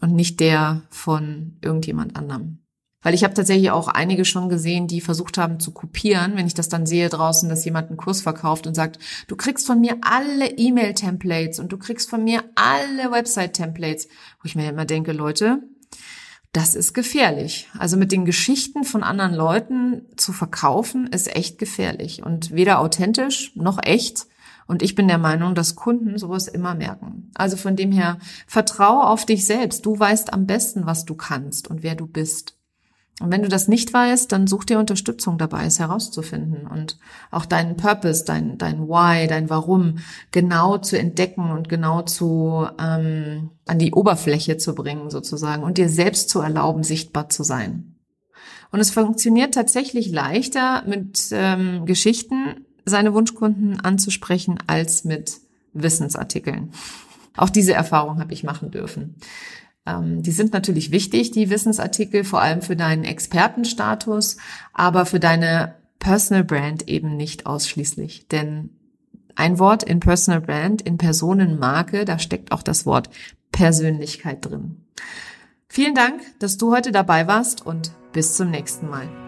und 0.00 0.14
nicht 0.14 0.40
der 0.40 0.82
von 0.90 1.56
irgendjemand 1.62 2.16
anderem. 2.16 2.58
Weil 3.00 3.14
ich 3.14 3.22
habe 3.22 3.34
tatsächlich 3.34 3.70
auch 3.70 3.86
einige 3.86 4.24
schon 4.24 4.48
gesehen, 4.48 4.88
die 4.88 5.00
versucht 5.00 5.38
haben 5.38 5.60
zu 5.60 5.72
kopieren, 5.72 6.36
wenn 6.36 6.48
ich 6.48 6.54
das 6.54 6.68
dann 6.68 6.84
sehe 6.84 7.08
draußen, 7.08 7.48
dass 7.48 7.64
jemand 7.64 7.88
einen 7.88 7.96
Kurs 7.96 8.20
verkauft 8.20 8.66
und 8.66 8.74
sagt, 8.74 8.98
du 9.28 9.36
kriegst 9.36 9.66
von 9.66 9.80
mir 9.80 9.96
alle 10.00 10.50
E-Mail-Templates 10.50 11.60
und 11.60 11.70
du 11.70 11.78
kriegst 11.78 12.10
von 12.10 12.24
mir 12.24 12.42
alle 12.56 13.12
Website-Templates, 13.12 14.08
wo 14.42 14.46
ich 14.46 14.56
mir 14.56 14.68
immer 14.68 14.84
denke, 14.84 15.12
Leute, 15.12 15.62
das 16.52 16.74
ist 16.74 16.92
gefährlich. 16.92 17.68
Also 17.78 17.96
mit 17.96 18.10
den 18.10 18.24
Geschichten 18.24 18.82
von 18.82 19.04
anderen 19.04 19.34
Leuten 19.34 20.06
zu 20.16 20.32
verkaufen, 20.32 21.06
ist 21.06 21.34
echt 21.34 21.58
gefährlich 21.58 22.24
und 22.24 22.50
weder 22.50 22.80
authentisch 22.80 23.52
noch 23.54 23.78
echt 23.82 24.26
und 24.68 24.82
ich 24.82 24.94
bin 24.94 25.08
der 25.08 25.18
Meinung, 25.18 25.54
dass 25.54 25.76
Kunden 25.76 26.18
sowas 26.18 26.46
immer 26.46 26.74
merken. 26.74 27.30
Also 27.34 27.56
von 27.56 27.74
dem 27.74 27.90
her, 27.90 28.18
vertraue 28.46 29.06
auf 29.06 29.24
dich 29.24 29.46
selbst. 29.46 29.84
Du 29.86 29.98
weißt 29.98 30.32
am 30.34 30.46
besten, 30.46 30.84
was 30.84 31.06
du 31.06 31.14
kannst 31.14 31.68
und 31.68 31.82
wer 31.82 31.94
du 31.94 32.06
bist. 32.06 32.54
Und 33.20 33.32
wenn 33.32 33.42
du 33.42 33.48
das 33.48 33.66
nicht 33.66 33.92
weißt, 33.92 34.30
dann 34.30 34.46
such 34.46 34.64
dir 34.64 34.78
Unterstützung 34.78 35.38
dabei, 35.38 35.64
es 35.64 35.80
herauszufinden 35.80 36.66
und 36.68 36.98
auch 37.30 37.46
deinen 37.46 37.76
Purpose, 37.76 38.24
dein, 38.24 38.58
dein 38.58 38.88
Why, 38.88 39.26
dein 39.26 39.50
Warum 39.50 39.98
genau 40.30 40.76
zu 40.76 40.98
entdecken 40.98 41.50
und 41.50 41.70
genau 41.70 42.02
zu 42.02 42.68
ähm, 42.78 43.50
an 43.66 43.78
die 43.78 43.92
Oberfläche 43.92 44.58
zu 44.58 44.74
bringen 44.74 45.08
sozusagen 45.08 45.64
und 45.64 45.78
dir 45.78 45.88
selbst 45.88 46.28
zu 46.28 46.40
erlauben, 46.40 46.84
sichtbar 46.84 47.30
zu 47.30 47.42
sein. 47.42 47.96
Und 48.70 48.80
es 48.80 48.90
funktioniert 48.90 49.54
tatsächlich 49.54 50.10
leichter 50.10 50.84
mit 50.86 51.30
ähm, 51.32 51.86
Geschichten, 51.86 52.66
seine 52.88 53.14
Wunschkunden 53.14 53.80
anzusprechen 53.80 54.58
als 54.66 55.04
mit 55.04 55.38
Wissensartikeln. 55.72 56.72
Auch 57.36 57.50
diese 57.50 57.72
Erfahrung 57.72 58.18
habe 58.18 58.32
ich 58.32 58.44
machen 58.44 58.70
dürfen. 58.70 59.16
Ähm, 59.86 60.22
die 60.22 60.32
sind 60.32 60.52
natürlich 60.52 60.90
wichtig, 60.90 61.30
die 61.30 61.50
Wissensartikel, 61.50 62.24
vor 62.24 62.40
allem 62.40 62.62
für 62.62 62.76
deinen 62.76 63.04
Expertenstatus, 63.04 64.36
aber 64.72 65.06
für 65.06 65.20
deine 65.20 65.74
Personal 65.98 66.44
Brand 66.44 66.88
eben 66.88 67.16
nicht 67.16 67.46
ausschließlich. 67.46 68.28
Denn 68.28 68.70
ein 69.34 69.58
Wort 69.58 69.82
in 69.84 70.00
Personal 70.00 70.40
Brand, 70.40 70.82
in 70.82 70.98
Personenmarke, 70.98 72.04
da 72.04 72.18
steckt 72.18 72.52
auch 72.52 72.62
das 72.62 72.86
Wort 72.86 73.08
Persönlichkeit 73.52 74.44
drin. 74.44 74.84
Vielen 75.68 75.94
Dank, 75.94 76.22
dass 76.38 76.56
du 76.56 76.72
heute 76.72 76.92
dabei 76.92 77.26
warst 77.26 77.64
und 77.64 77.92
bis 78.12 78.34
zum 78.34 78.50
nächsten 78.50 78.88
Mal. 78.88 79.27